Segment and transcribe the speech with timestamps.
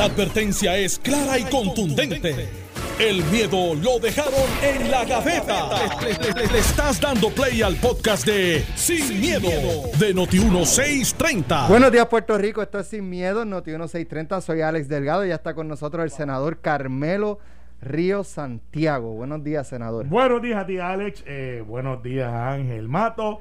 [0.00, 2.48] La advertencia es clara y contundente.
[2.98, 5.68] El miedo lo dejaron en la gaveta.
[6.00, 9.50] Le, le- le- le estás dando play al podcast de Sin, miedo,
[9.98, 11.68] de Noti1630.
[11.68, 12.62] Buenos días, Puerto Rico.
[12.62, 14.40] Esto es Sin Miedo, Noti 1630.
[14.40, 15.22] Soy Alex Delgado.
[15.26, 17.38] Ya está con nosotros el senador Carmelo
[17.82, 19.12] Río Santiago.
[19.12, 20.06] Buenos días, senador.
[20.06, 21.22] Buenos días a ti, Alex.
[21.26, 23.40] Eh, buenos días, Ángel Mato.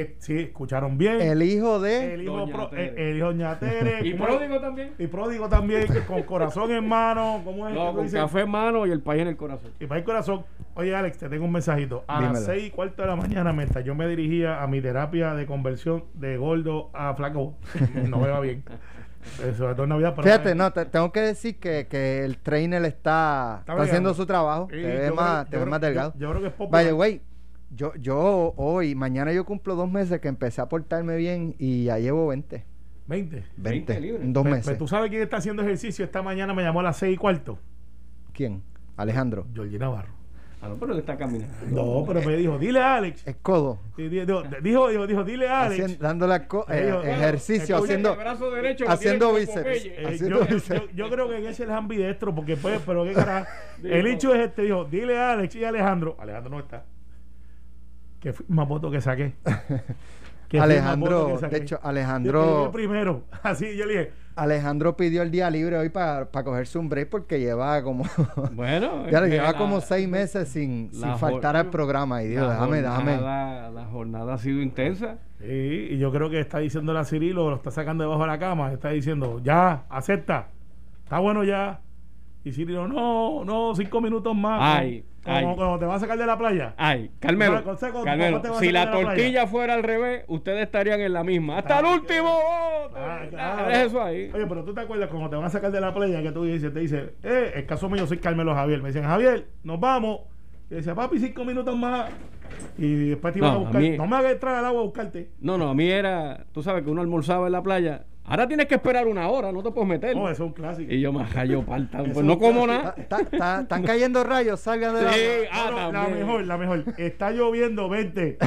[0.00, 1.20] Eh, sí, escucharon bien.
[1.20, 2.14] El hijo de.
[2.14, 2.84] El hijo, Doña pro- Tere.
[2.84, 3.98] eh, el hijo Doña Tere.
[4.06, 4.92] Y ¿Cómo- pródigo también.
[4.98, 7.40] Y pródigo también, con corazón en mano.
[7.44, 7.74] ¿Cómo es?
[7.74, 8.20] No, con dices?
[8.20, 9.70] café en mano y el país en el corazón.
[9.80, 10.44] Y para el corazón.
[10.74, 12.04] Oye, Alex, te tengo un mensajito.
[12.06, 12.34] A Dímelo.
[12.34, 15.46] las seis y cuarto de la mañana, mientras yo me dirigía a mi terapia de
[15.46, 17.56] conversión de gordo a flaco,
[18.08, 18.62] no me va bien.
[19.42, 20.12] Eh, sobre todo en Navidad.
[20.14, 24.14] pero- Fíjate, no, te- tengo que decir que, que el trainer está, Está está haciendo
[24.14, 24.68] su trabajo.
[24.70, 26.12] Sí, te ves más, creo- te yo ves creo- más delgado.
[26.14, 26.70] Yo, yo creo que es popular.
[26.84, 27.20] Vaya, güey.
[27.76, 31.98] Yo, yo hoy, mañana yo cumplo dos meses que empecé a portarme bien y ya
[31.98, 32.64] llevo 20.
[33.06, 33.36] 20.
[33.36, 34.22] 20, 20 libras.
[34.22, 34.66] en dos meses.
[34.72, 36.04] pe- ¿Tú sabes quién está haciendo ejercicio?
[36.04, 37.58] Esta mañana me llamó a las seis y cuarto.
[38.32, 38.62] ¿Quién?
[38.96, 39.46] Alejandro.
[39.54, 40.08] Georgie Navarro.
[40.62, 41.54] Ah, no, pero él está caminando.
[41.68, 43.26] No, pero me dijo, dile a Alex.
[43.26, 43.78] Es codo.
[43.96, 44.08] Dijo,
[44.62, 45.82] dijo, dijo, dijo, dile a Alex.
[45.84, 49.84] Haciendo- dándole co- Eh, ejercicio, haciendo, el brazo derecho lo haciendo bíceps.
[49.84, 50.80] Eh, haciendo yo, bíceps.
[50.80, 53.46] yo- yo creo que en ese es ambidestro, porque pues, pero qué carajo.
[53.84, 56.16] El hecho es este, dijo, dile a Alex y a Alejandro.
[56.18, 56.84] Alejandro no está.
[58.26, 59.34] Que fue más votos que saqué.
[60.48, 61.56] Que Alejandro, votos que saqué.
[61.58, 63.22] de hecho, Yo Alejandro, primero.
[63.44, 67.38] Así yo le dije, Alejandro pidió el día libre hoy para cogerse un break porque
[67.38, 68.04] lleva como,
[68.52, 72.54] Bueno, ya lleva la- como seis meses sin, sin faltar al programa y dijo, la
[72.54, 73.16] déjame, déjame.
[73.16, 75.18] La jornada ha sido intensa.
[75.38, 78.38] sí, y yo creo que está diciendo la Cirilo, lo está sacando debajo de la
[78.40, 80.48] cama, está diciendo, ya, acepta,
[81.04, 81.80] está bueno ya.
[82.44, 84.78] Y Cirilo, no, no, cinco minutos más.
[84.80, 85.04] Ay.
[85.26, 86.74] Como cuando te vas a sacar de la playa.
[86.76, 89.46] Ay, Carmelo, Con- con- con- Carmelo, ¿cómo te vas a si la tortilla playa?
[89.46, 91.58] fuera al revés, ustedes estarían en la misma.
[91.58, 92.28] Hasta el último.
[92.94, 93.70] Ah, Ah, claro.
[93.70, 94.30] eso ahí.
[94.34, 96.44] Oye, pero tú te acuerdas cuando te van a sacar de la playa que tú
[96.44, 98.80] dices, te dice, eh, el caso mío soy Carmelo Javier.
[98.82, 100.20] Me dicen, Javier, nos vamos.
[100.70, 102.10] Y decía, papi, cinco minutos más.
[102.78, 103.80] Y después te iban No, a a buscar.
[103.82, 105.30] mí- No me hagas entrar al agua a buscarte.
[105.40, 108.04] No, no, a mí era, tú sabes que uno almorzaba en la playa.
[108.28, 110.16] Ahora tienes que esperar una hora, no te puedes meter.
[110.16, 110.92] No, eso es un clásico.
[110.92, 112.02] Y yo me parta.
[112.02, 112.94] Eso Pues no como nada.
[112.96, 115.20] Está- está- están cayendo rayos, salgan de la Sí,
[115.52, 116.26] ah, no, la también.
[116.26, 116.84] mejor, la mejor.
[116.98, 118.38] Está lloviendo, vente.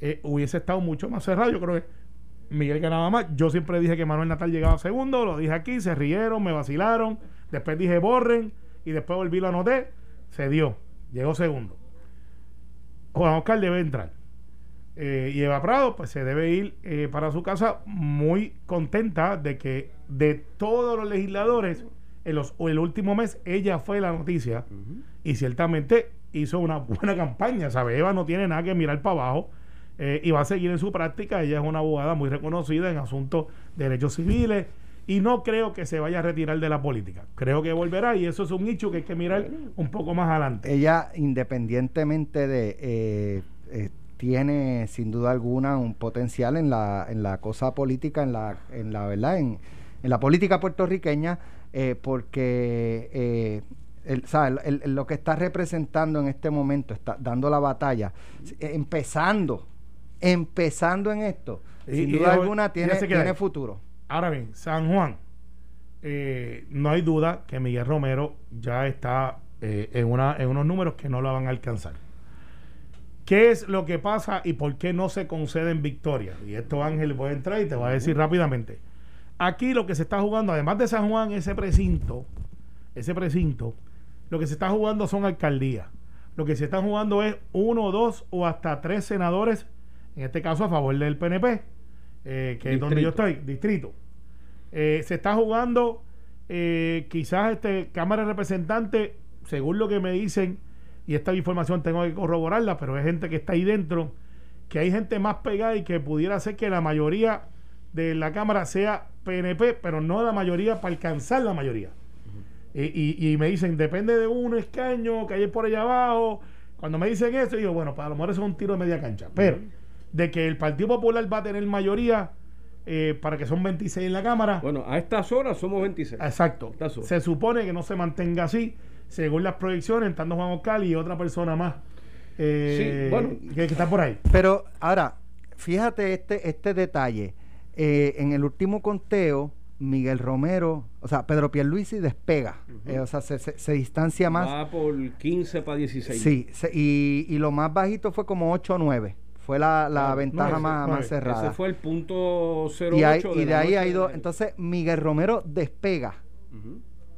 [0.00, 1.50] eh, hubiese estado mucho más cerrado.
[1.50, 1.86] Yo creo que
[2.50, 3.26] Miguel ganaba más.
[3.34, 7.18] Yo siempre dije que Manuel Natal llegaba segundo, lo dije aquí, se rieron, me vacilaron.
[7.50, 8.52] Después dije borren
[8.84, 9.88] y después volví lo anoté.
[10.30, 10.76] Se dio,
[11.12, 11.76] llegó segundo.
[13.12, 14.12] Juan Oscar debe entrar.
[14.96, 19.58] Eh, y Eva Prado, pues se debe ir eh, para su casa muy contenta de
[19.58, 21.84] que de todos los legisladores,
[22.24, 24.64] en los, el último mes ella fue la noticia
[25.22, 27.70] y ciertamente hizo una buena campaña.
[27.70, 27.98] ¿sabe?
[27.98, 29.50] Eva no tiene nada que mirar para abajo
[29.98, 31.42] eh, y va a seguir en su práctica.
[31.42, 33.46] Ella es una abogada muy reconocida en asuntos
[33.76, 34.66] de derechos civiles
[35.06, 37.24] y no creo que se vaya a retirar de la política.
[37.34, 40.28] Creo que volverá y eso es un hecho que hay que mirar un poco más
[40.30, 40.72] adelante.
[40.72, 43.42] Ella, independientemente de
[44.16, 48.92] tiene sin duda alguna un potencial en la, en la cosa política, en la, en
[48.92, 49.58] la verdad, en,
[50.02, 51.38] en la política puertorriqueña,
[51.72, 53.62] eh, porque eh,
[54.04, 58.12] el, lo que está representando en este momento, está dando la batalla,
[58.60, 59.66] empezando,
[60.20, 63.80] empezando en esto, sin duda alguna tiene, tiene futuro.
[64.08, 65.16] Ahora bien, San Juan,
[66.02, 71.08] eh, no hay duda que Miguel Romero ya está en, una, en unos números que
[71.08, 71.94] no lo van a alcanzar.
[73.26, 76.36] ¿Qué es lo que pasa y por qué no se conceden victorias?
[76.46, 78.78] Y esto Ángel voy a entrar y te va a decir rápidamente.
[79.38, 82.24] Aquí lo que se está jugando, además de San Juan, ese precinto,
[82.94, 83.74] ese precinto,
[84.30, 85.88] lo que se está jugando son alcaldías.
[86.36, 89.66] Lo que se está jugando es uno, dos o hasta tres senadores,
[90.14, 91.62] en este caso a favor del PNP,
[92.28, 93.94] eh, que es donde yo estoy, distrito.
[94.72, 96.02] Eh, se está jugando
[96.48, 99.12] eh, quizás este Cámara de Representantes,
[99.44, 100.58] según lo que me dicen,
[101.06, 104.12] y esta información tengo que corroborarla, pero es gente que está ahí dentro,
[104.68, 107.42] que hay gente más pegada y que pudiera ser que la mayoría
[107.92, 111.90] de la Cámara sea PNP, pero no la mayoría para alcanzar la mayoría.
[112.74, 116.40] y, me dicen, depende de un escaño que hay por allá abajo.
[116.76, 118.80] Cuando me dicen eso, digo, bueno, para pues lo mejor eso es un tiro de
[118.80, 119.28] media cancha.
[119.32, 119.58] Pero
[120.16, 122.30] de que el Partido Popular va a tener mayoría
[122.86, 124.60] eh, para que son 26 en la Cámara.
[124.62, 126.20] Bueno, a estas horas somos 26.
[126.22, 126.72] Exacto.
[127.02, 128.74] Se supone que no se mantenga así
[129.08, 131.74] según las proyecciones, estando Juan Oscar y otra persona más
[132.38, 133.10] eh,
[133.54, 134.18] que, está por ahí.
[134.32, 135.16] Pero ahora,
[135.56, 137.34] fíjate este, este detalle.
[137.74, 143.20] Eh, en el último conteo, Miguel Romero, o sea, Pedro Pierluisi despega, eh, o sea,
[143.20, 144.48] se, distancia más.
[144.48, 146.22] Va por 15 para 16.
[146.22, 149.16] Sí, y, y, lo más bajito fue como 8 o 9.
[149.46, 151.46] Fue la, la ventaja más, más, cerrada.
[151.46, 153.32] Ese fue el punto 08.
[153.36, 154.10] Y, y de, ahí ha ido.
[154.10, 156.16] Entonces, Miguel Romero despega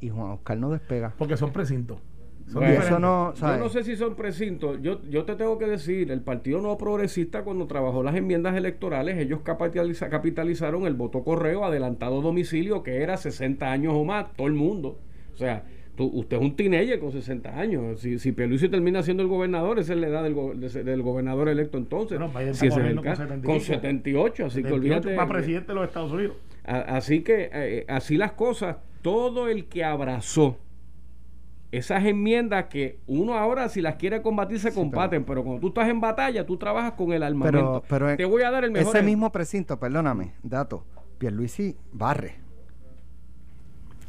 [0.01, 1.13] y Juan Oscar no despega.
[1.17, 1.99] Porque son precintos.
[2.47, 4.81] Son eso no, yo no sé si son precintos.
[4.81, 9.19] Yo, yo te tengo que decir, el Partido No Progresista cuando trabajó las enmiendas electorales,
[9.19, 14.53] ellos capitalizaron el voto correo adelantado domicilio que era 60 años o más, todo el
[14.53, 14.99] mundo.
[15.33, 15.63] O sea,
[16.05, 17.99] usted es un teenager con 60 años.
[17.99, 21.77] Si, si Pelusi termina siendo el gobernador, esa es la edad del, del gobernador electo
[21.77, 22.19] entonces.
[22.53, 25.15] si es el caso, con, 78, así que olvídate.
[25.15, 26.37] Para presidente de los Estados Unidos.
[26.63, 30.57] así que eh, así las cosas todo el que abrazó
[31.71, 35.87] esas enmiendas que uno ahora si las quiere combatir se combaten, pero, cuando tú estás
[35.87, 37.83] en batalla tú trabajas con el armamento.
[37.87, 38.95] Pero, Te voy a dar el mejor.
[38.95, 40.85] Ese mismo precinto, perdóname, dato,
[41.19, 42.48] Pierluisi barre.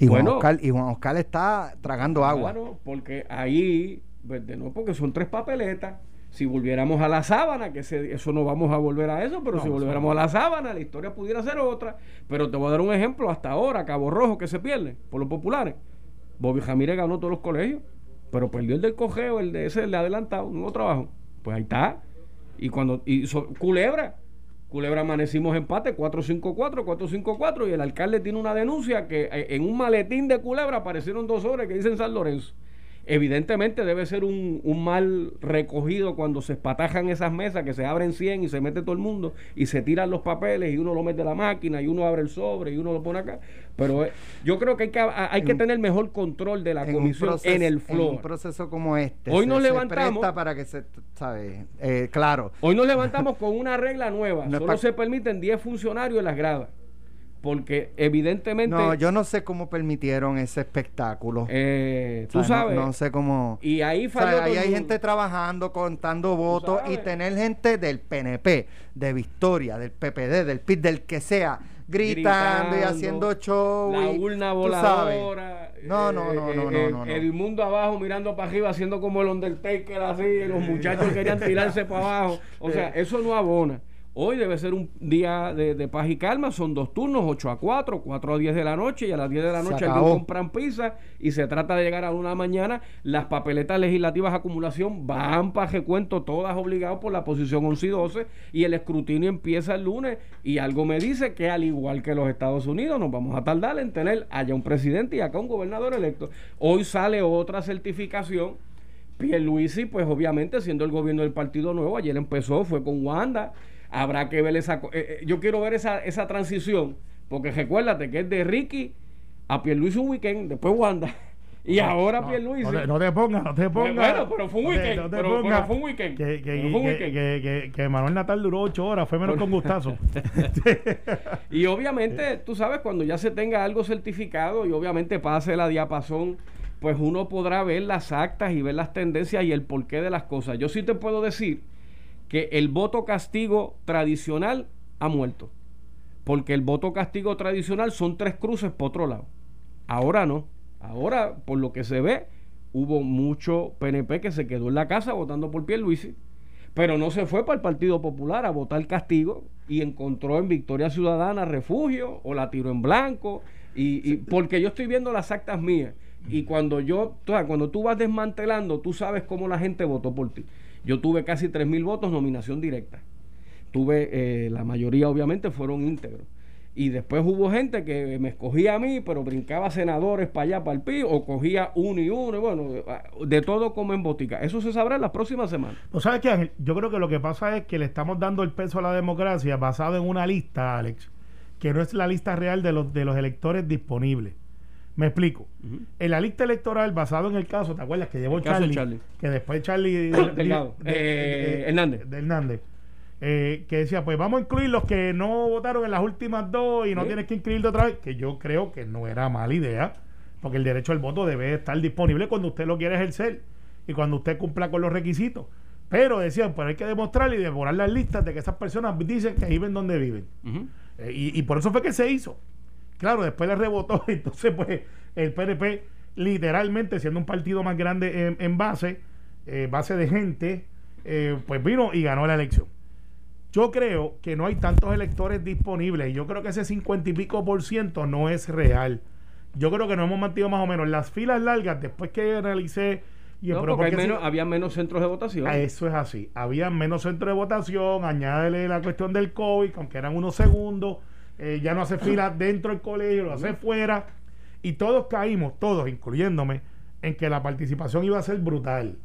[0.00, 2.52] Y, Juan Oscar, y Juan Oscar está tragando agua.
[2.52, 5.94] Claro, porque ahí, pues, de no, porque son tres papeletas
[6.30, 9.68] si volviéramos a la sábana, que eso no vamos a volver a eso, pero si
[9.68, 11.98] volviéramos a la sábana, la historia pudiera ser otra.
[12.28, 15.20] Pero te voy a dar un ejemplo hasta ahora, Cabo Rojo, que se pierde por
[15.20, 15.74] los populares.
[16.38, 17.82] Bobby Jamírez ganó todos los colegios,
[18.30, 21.08] pero perdió el del cogeo, el de ese, el de adelantado, un nuevo trabajo.
[21.42, 22.00] Pues ahí está.
[22.58, 23.02] Y cuando.
[23.04, 23.26] Y
[23.58, 24.16] Culebra.
[24.70, 29.76] Culebra amanecimos empate 4-5-4, 4-5-4 y el alcalde tiene una denuncia que eh, en un
[29.76, 32.54] maletín de Culebra aparecieron dos horas que dicen San Lorenzo.
[33.12, 38.44] Evidentemente debe ser un, mal recogido cuando se espatajan esas mesas, que se abren 100
[38.44, 41.22] y se mete todo el mundo y se tiran los papeles y uno lo mete
[41.22, 43.40] a la máquina y uno abre el sobre y uno lo pone acá.
[43.74, 44.12] Pero eh,
[44.44, 47.80] yo creo que hay que, hay que tener mejor control de la comisión en el
[47.80, 48.10] flow.
[48.10, 49.32] En un proceso como este.
[49.32, 50.24] Hoy nos levantamos.
[50.32, 50.84] para que se,
[51.16, 52.52] sabe, eh, claro.
[52.60, 54.48] Hoy nos levantamos con una regla nueva.
[54.48, 56.68] Solo se permiten 10 funcionarios en las gradas
[57.40, 61.46] porque evidentemente no yo no sé cómo permitieron ese espectáculo.
[61.48, 62.76] Eh, tú sabes.
[62.76, 63.58] no, sé cómo.
[63.62, 69.78] Y ahí ahí hay gente trabajando contando votos y tener gente del PNP de Victoria
[69.78, 76.12] del PPD del PIB del que sea gritando, y haciendo show la urna voladora no
[76.12, 80.02] no no no no, no, el mundo abajo mirando para arriba haciendo como el Undertaker
[80.02, 82.40] así los muchachos querían tirarse para abajo.
[82.58, 83.80] O sea eso no abona
[84.12, 88.02] Hoy debe ser un día de, paz y calma, son dos turnos, 8 a 4,
[88.02, 90.50] 4 a 10 de la noche y a las 10 de la noche alguien compran
[90.50, 92.82] pizza y se trata de llegar a una mañana.
[93.04, 97.90] Las papeletas legislativas de acumulación van para recuento, todas obligadas por la posición 11 y
[97.90, 100.18] 12 y el escrutinio empieza el lunes.
[100.42, 103.78] Y algo me dice que al igual que los Estados Unidos nos vamos a tardar
[103.78, 106.30] en tener allá un presidente y acá un gobernador electo.
[106.58, 108.56] Hoy sale otra certificación.
[109.18, 113.52] Pierluisi, pues obviamente siendo el gobierno del Partido Nuevo, ayer empezó, fue con Wanda,
[113.90, 114.74] habrá que ver esa...
[114.92, 116.96] Eh, eh, yo quiero ver esa, esa transición,
[117.28, 118.94] porque recuérdate que es de Ricky
[119.48, 121.14] a Pierluisi un weekend, después Wanda.
[121.62, 122.62] Y ahora Pierluisi.
[122.72, 123.94] No, no, te pongas, no te pongas.
[123.94, 125.10] Bueno, pero fue un weekend.
[125.10, 126.16] pero, fue un weekend.
[126.16, 129.98] Que, que, que, Manuel Natal duró ocho horas, fue menos con gustazo.
[131.50, 136.38] y obviamente, tú sabes, cuando ya se tenga algo certificado y obviamente pase la diapasón,
[136.80, 140.22] pues uno podrá ver las actas y ver las tendencias y el porqué de las
[140.24, 140.58] cosas.
[140.58, 141.60] Yo sí te puedo decir
[142.30, 144.68] que el voto castigo tradicional
[145.00, 145.50] ha muerto.
[146.22, 149.26] Porque el voto castigo tradicional son tres cruces por otro lado.
[149.88, 150.46] Ahora no.
[150.78, 152.28] Ahora, por lo que se ve,
[152.72, 156.14] hubo mucho PNP que se quedó en la casa votando por Pierluisi,
[156.72, 160.88] pero no se fue para el Partido Popular a votar castigo y encontró en Victoria
[160.88, 163.42] Ciudadana refugio o la tiró en blanco.
[163.74, 165.94] Y, porque yo estoy viendo las actas mías
[166.28, 170.44] y cuando yo, cuando tú vas desmantelando, tú sabes cómo la gente votó por ti.
[170.84, 173.02] Yo tuve casi 3.000 votos, nominación directa.
[173.70, 174.08] Tuve,
[174.46, 176.26] eh, la mayoría obviamente fueron íntegros.
[176.74, 180.76] Y después hubo gente que me escogía a mí, pero brincaba senadores para allá, para
[180.76, 182.68] el PIB, o cogía uno y uno, bueno,
[183.26, 184.40] de todo como en botica.
[184.40, 185.78] Eso se sabrá en las próximas semanas.
[185.92, 186.52] ¿No sabes qué, Ángel?
[186.58, 188.92] Yo creo que lo que pasa es que le estamos dando el peso a la
[188.92, 191.10] democracia basado en una lista, Alex,
[191.58, 194.34] que no es la lista real de los, de los electores disponibles.
[195.00, 195.48] Me explico.
[195.98, 198.10] En la lista electoral, basado en el caso, ¿te acuerdas?
[198.10, 200.12] Que llevó Charlie, Que después Charlie.
[200.84, 202.04] Eh, Hernández.
[202.06, 202.60] De Hernández.
[203.22, 206.86] Eh, que decía, pues vamos a incluir los que no votaron en las últimas dos
[206.86, 207.96] y no tienes que incluirlo otra vez.
[208.02, 209.94] Que yo creo que no era mala idea,
[210.42, 213.40] porque el derecho al voto debe estar disponible cuando usted lo quiere ejercer
[213.86, 215.46] y cuando usted cumpla con los requisitos.
[215.88, 219.36] Pero decían, pues hay que demostrar y devorar las listas de que esas personas dicen
[219.36, 220.26] que viven donde viven.
[220.98, 222.38] Eh, y, y por eso fue que se hizo.
[223.00, 224.82] Claro, después le rebotó, entonces pues
[225.16, 225.84] el PNP
[226.16, 229.00] literalmente siendo un partido más grande en, base,
[229.46, 230.66] eh, base de gente,
[231.04, 232.66] eh, pues vino y ganó la elección.
[233.52, 237.12] Yo creo que no hay tantos electores disponibles y yo creo que ese cincuenta y
[237.12, 239.00] pico por ciento no es real.
[239.54, 243.02] Yo creo que nos hemos mantenido más o menos las filas largas después que analicé
[243.42, 245.46] y no, porque menos, había menos centros de votación.
[245.46, 246.30] Ah, eso es así.
[246.34, 248.04] Había menos centros de votación.
[248.04, 250.98] Añádele la cuestión del COVID, aunque eran unos segundos.
[251.38, 254.06] Eh, ya no hace fila dentro del colegio, lo hace fuera.
[254.62, 256.62] Y todos caímos, todos, incluyéndome,
[257.02, 258.98] en que la participación iba a ser brutal.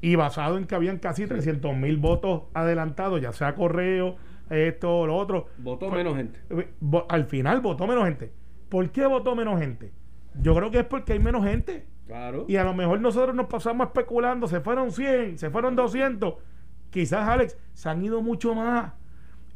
[0.00, 4.16] Y basado en que habían casi 300 mil votos adelantados, ya sea correo,
[4.48, 5.46] esto, lo otro.
[5.58, 6.40] Votó pues, menos gente.
[6.50, 6.68] Eh,
[7.08, 8.32] al final votó menos gente.
[8.68, 9.92] ¿Por qué votó menos gente?
[10.40, 11.86] Yo creo que es porque hay menos gente.
[12.06, 12.44] Claro.
[12.48, 16.34] Y a lo mejor nosotros nos pasamos especulando, se fueron 100, se fueron 200.
[16.90, 18.92] Quizás, Alex, se han ido mucho más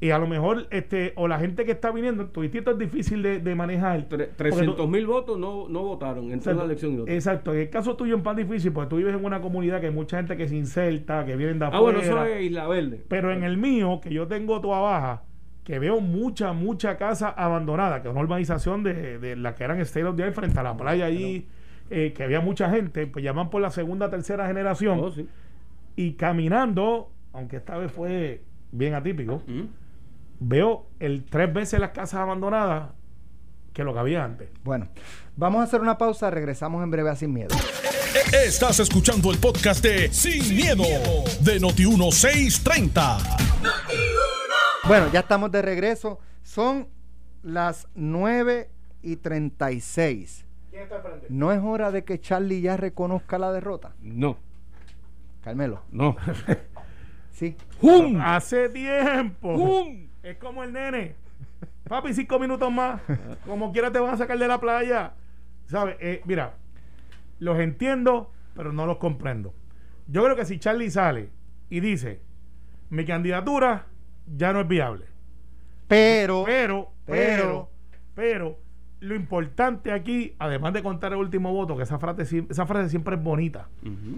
[0.04, 3.22] y a lo mejor este o la gente que está viniendo tu distrito es difícil
[3.22, 4.04] de, manejar.
[4.04, 8.22] 300 mil votos no, no votaron en la elección exacto en el caso tuyo es
[8.22, 11.24] más difícil porque tú vives en una comunidad que hay mucha gente que se inserta
[11.24, 13.02] que vienen de afuera ah bueno eso es Isla Verde.
[13.08, 15.22] Pero en el mío que yo tengo toda baja
[15.64, 19.80] que veo mucha mucha casa abandonada que es una urbanización de, de la que eran
[19.80, 21.48] State of the frente a la playa allí
[21.88, 25.00] eh, que había mucha gente pues llaman por la segunda tercera generación.
[25.02, 25.12] Oh,
[25.96, 29.42] y caminando aunque esta vez fue bien atípico
[30.40, 32.90] veo el tres veces las casas abandonadas
[33.72, 34.48] que lo que había antes.
[34.62, 34.88] Bueno,
[35.36, 37.54] vamos a hacer una pausa, regresamos en breve a Sin Miedo.
[38.32, 40.84] Estás escuchando el podcast de Sin, miedo,
[41.40, 43.18] de Noti1630.
[44.86, 46.20] Bueno, ya estamos de regreso.
[46.42, 46.88] Son
[47.42, 48.70] las 9
[49.02, 50.44] y 36.
[50.70, 51.02] ¿Quién está?
[51.28, 53.94] ¿No es hora de que Charlie ya reconozca la derrota?
[54.00, 54.36] No.
[55.42, 55.82] Carmelo.
[55.90, 56.16] No.
[57.32, 57.56] sí.
[57.80, 58.20] ¡Hum!
[58.20, 59.54] Hace tiempo.
[59.54, 60.03] ¡Hum!
[60.24, 61.14] Es como el nene.
[61.86, 63.02] Papi, cinco minutos más.
[63.46, 65.12] Como quiera te van a sacar de la playa.
[65.66, 65.96] ¿Sabes?
[66.00, 66.54] Eh, mira,
[67.38, 69.52] los entiendo, pero no los comprendo.
[70.08, 71.28] Yo creo que si Charlie sale
[71.68, 72.20] y dice,
[72.88, 73.86] mi candidatura
[74.34, 75.04] ya no es viable.
[75.88, 77.70] Pero, pero, pero,
[78.14, 78.58] pero,
[79.00, 83.16] lo importante aquí, además de contar el último voto, que esa frase, esa frase siempre
[83.16, 83.68] es bonita.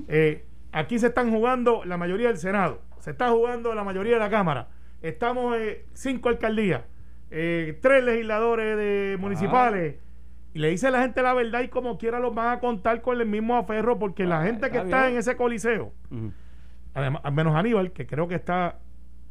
[0.06, 4.20] Eh, aquí se están jugando la mayoría del Senado, se está jugando la mayoría de
[4.20, 4.68] la Cámara
[5.02, 6.82] estamos en cinco alcaldías,
[7.30, 9.96] eh, tres legisladores de municipales.
[10.54, 13.02] Y le dice a la gente la verdad y como quiera los van a contar
[13.02, 15.92] con el mismo aferro porque la gente que está en ese coliseo,
[16.94, 18.78] además, al menos Aníbal, que creo que está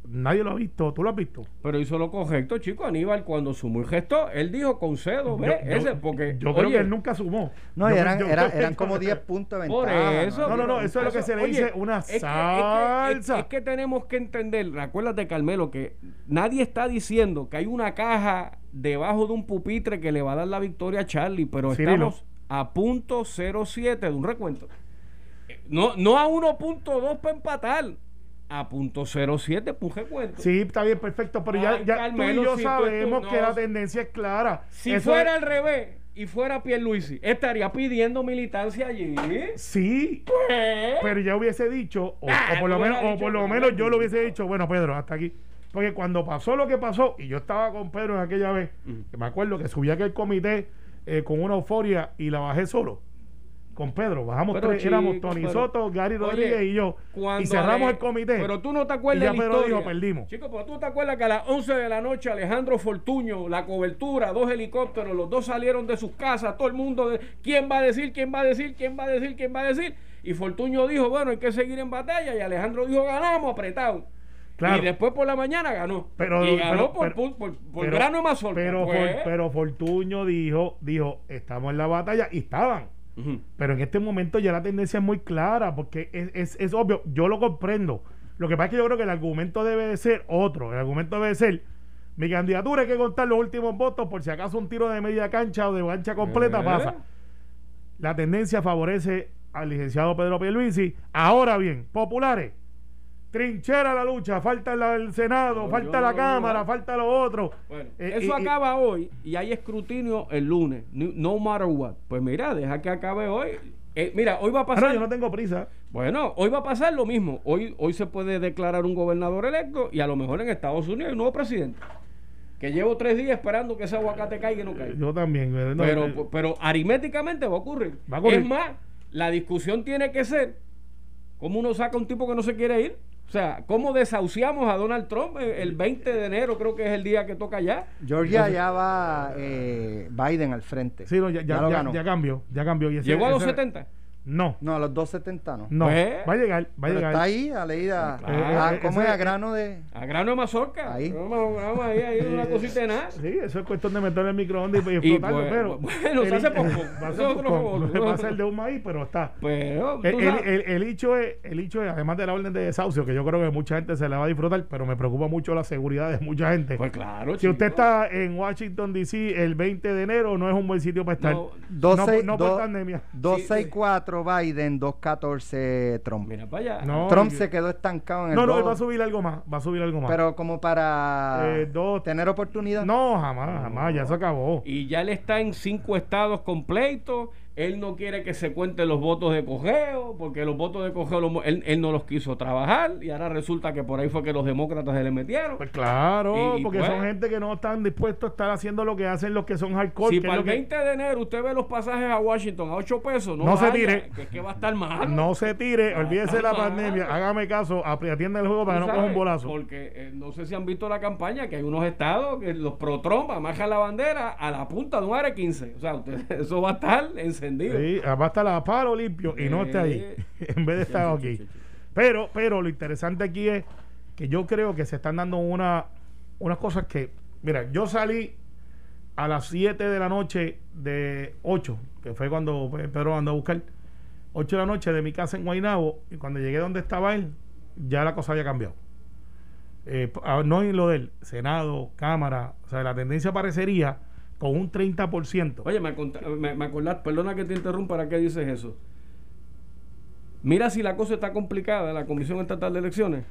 [0.08, 0.92] nadie lo ha visto.
[0.92, 1.42] ¿Tú lo has visto?
[1.62, 2.84] Pero hizo lo correcto, chico.
[2.84, 6.36] Aníbal, cuando sumó el gesto, él dijo concedo, ve, Yo- yo- ese, porque.
[6.38, 7.52] Yo creo oye, que él nunca sumó.
[7.74, 10.22] No, Yo- eran, yo- eran como 10 puntos de Por ventaja.
[10.22, 10.48] eso.
[10.48, 12.26] No, no, no, eso es lo que se le dice una es que- es que-
[12.28, 13.10] salsa.
[13.10, 17.94] Es, es que tenemos que entender, acuérdate, Carmelo, que nadie está diciendo que hay una
[17.94, 21.74] caja debajo de un pupitre que le va a dar la victoria a Charlie, pero
[21.74, 21.92] Cirilo.
[22.08, 24.68] estamos a punto 07 de un recuento.
[25.68, 27.84] No, no a 1.2 para empatar,
[28.48, 30.40] a punto 07 para un recuento.
[30.42, 33.28] Sí, está bien, perfecto, pero ya, Ay, ya Carmelo, tú y yo si sabemos tú-
[33.28, 34.64] que la tendencia es clara.
[34.70, 39.14] Si Eso fuera es- al revés y fuera Pierluisi, estaría pidiendo militancia allí.
[39.56, 43.46] Sí, Pues, pero ya hubiese dicho, o, Ah, o por lo menos, o por lo
[43.48, 43.78] menos no.
[43.78, 45.32] yo lo hubiese dicho, bueno, Pedro, hasta aquí.
[45.72, 48.70] Porque cuando pasó lo que pasó, y yo estaba con Pedro en aquella vez,
[49.10, 50.68] que me acuerdo que subí a aquel comité
[51.04, 53.02] eh, con una euforia y la bajé solo.
[53.76, 56.96] Con Pedro, bajamos Pero, tres, éramos chico, Tony pero- Soto, Gary Oye, Rodríguez y yo.
[57.40, 58.38] Y cerramos el comité.
[58.40, 60.28] Pero tú no te acuerdas Y ya Pedro dijo, perdimos.
[60.28, 63.66] Chicos, pero tú te acuerdas que a las 11 de la noche Alejandro Fortuño, la
[63.66, 67.78] cobertura, dos helicópteros, los dos salieron de sus casas, todo el mundo, de, ¿quién va
[67.78, 68.14] a decir?
[68.14, 68.74] ¿Quién va a decir?
[68.74, 69.36] ¿Quién va a decir?
[69.36, 69.94] ¿Quién va a decir?
[70.22, 72.34] Y Fortuño dijo, bueno, hay que seguir en batalla.
[72.34, 74.06] Y Alejandro dijo, ganamos, apretado.
[74.56, 74.78] Claro.
[74.82, 76.08] Y después por la mañana ganó.
[76.16, 78.54] Pero, y ganó pero- por, pero- por, por- por pero- grano de mazorca.
[78.54, 79.12] Pero, pues.
[79.16, 82.88] For- pero Fortuño dijo, dijo, estamos en la batalla y estaban.
[83.56, 87.02] Pero en este momento ya la tendencia es muy clara, porque es, es, es obvio,
[87.06, 88.04] yo lo comprendo.
[88.36, 90.72] Lo que pasa es que yo creo que el argumento debe de ser otro.
[90.72, 91.62] El argumento debe ser,
[92.16, 95.30] mi candidatura hay que contar los últimos votos por si acaso un tiro de media
[95.30, 96.64] cancha o de cancha completa Eh.
[96.64, 96.94] pasa.
[97.98, 100.94] La tendencia favorece al licenciado Pedro Pierluisi.
[101.14, 102.52] Ahora bien, populares,
[103.36, 107.50] trinchera la lucha, falta la- el Senado, No, falta la no- Cámara, falta lo otro.
[107.68, 110.84] Bueno, Eh, eso acaba hoy y hay escrutinio el lunes.
[110.92, 111.94] No, no matter what.
[112.08, 113.50] Pues mira, deja que acabe hoy.
[113.94, 114.88] Eh, mira, hoy va a Ah, pasar.
[114.88, 115.68] no, yo no tengo prisa.
[115.90, 117.40] Bueno, hoy va a pasar lo mismo.
[117.44, 121.06] Hoy, hoy se puede declarar un gobernador electo y a lo mejor en Estados Unidos
[121.06, 121.78] hay un nuevo presidente.
[122.60, 124.94] Que llevo tres días esperando que ese aguacate caiga y no caiga.
[124.98, 125.54] Yo también.
[125.56, 127.98] eh, no, pero, eh, pero aritméticamente va a ocurrir.
[128.10, 128.40] Va a ocurrir.
[128.40, 128.72] Es más,
[129.10, 130.56] la discusión tiene que ser
[131.38, 132.96] cómo uno saca un tipo que no se quiere ir.
[133.26, 136.92] O sea, cómo desahuciamos a Donald Trump el el 20 de enero, creo que es
[136.92, 137.86] el día que toca ya.
[138.06, 141.06] Georgia ya va eh, Biden al frente.
[141.06, 141.92] Sí, no, ya, ya, ya- ganó.
[141.92, 142.90] ya cambió, ya cambió.
[142.90, 143.86] Y ese- Llegó a los ese- 70.
[144.26, 145.66] No, No, a los 270 no.
[145.70, 145.84] no.
[145.86, 147.12] Pues, va a llegar, va a llegar.
[147.12, 148.16] está ahí a leída.
[148.18, 148.60] Claro.
[148.60, 149.14] a- ¿Cómo ese- es?
[149.14, 149.78] A grano de.
[149.94, 150.92] A grano de mazorca.
[150.94, 151.12] Ahí.
[151.12, 153.10] Vamos, vamos ahí, ahí, una cosita de nada.
[153.12, 155.38] Sí, eso es cuestión de meterle el microondas y, y Y explotarlo,
[155.80, 156.18] pues, pero.
[156.18, 156.68] bueno, se hace poco.
[157.02, 159.32] Va a ser, otro va a ser de un maíz, pero está.
[159.40, 162.60] Pero, El, el, el- el hecho es, el hecho es, además de la orden de
[162.64, 165.28] desahucio, que yo creo que mucha gente se la va a disfrutar, pero me preocupa
[165.28, 166.76] mucho la seguridad de mucha gente.
[166.76, 167.82] Pues claro, si usted chico.
[167.82, 169.40] está en Washington, D.C.
[169.42, 171.32] el 20 de enero, no es un buen sitio para estar.
[171.34, 173.02] No, No, 12, por- no por pandemia.
[173.12, 176.28] 264 Biden, 214 Trump.
[176.28, 176.84] Mira para allá.
[176.86, 179.22] No, Trump yo- se quedó estancado en el No, no, él va a subir algo
[179.22, 179.40] más.
[179.52, 180.10] Va a subir algo más.
[180.10, 182.84] Pero como para Eh, dos- tener oportunidad.
[182.84, 184.62] no, jamás, jamás, ya se acabó.
[184.64, 187.28] Y ya él está en cinco estados completos.
[187.56, 191.20] Él no quiere que se cuenten los votos de cogeo, porque los votos de cogeo
[191.20, 193.02] los mo- él, él no los quiso trabajar.
[193.02, 195.56] Y ahora resulta que por ahí fue que los demócratas se le metieron.
[195.56, 198.84] Pues claro, Y- y porque pues- son gente que no están dispuestos a estar haciendo
[198.84, 200.10] lo que hacen los que son hardcore.
[200.14, 202.68] si que para lo el que- 20 de enero usted ve los pasajes a Washington
[202.68, 204.10] a 8 pesos, no, No se tire.
[204.14, 205.14] Que es que va a estar mal.
[205.16, 206.68] No se tire, Ah, olvídese de la mal.
[206.68, 209.48] pandemia, hágame caso, atienda el juego para que no coja un bolazo.
[209.48, 212.74] Porque eh, no sé si han visto la campaña, que hay unos estados que los
[212.74, 215.74] pro-Trump amarran la bandera a la punta de un AR-15.
[215.76, 217.08] O sea, usted, eso va a estar
[217.46, 217.78] encendido.
[217.78, 220.44] Sí, va a estar a palo limpio y no esté ahí, Sí.
[220.56, 221.40] en vez de estar aquí.
[221.94, 223.64] Pero, pero lo interesante aquí es
[224.14, 225.86] que yo creo que se están dando una,
[226.38, 227.10] unas cosas que,
[227.42, 228.34] mira, yo salí
[229.16, 233.62] a las 7 de la noche de 8, que fue cuando Pedro andó a buscar,
[234.34, 237.32] 8 de la noche de mi casa en Guaynabo, y cuando llegué donde estaba él,
[237.76, 238.74] ya la cosa había cambiado.
[239.86, 240.12] Eh,
[240.44, 243.98] no en lo del Senado, Cámara, o sea, la tendencia parecería
[244.38, 245.62] con un 30%.
[245.64, 245.92] Oye, me,
[246.36, 248.76] me, me acordás, perdona que te interrumpa, ¿para qué dices eso?
[250.42, 253.24] Mira si la cosa está complicada, la Comisión Estatal de Elecciones.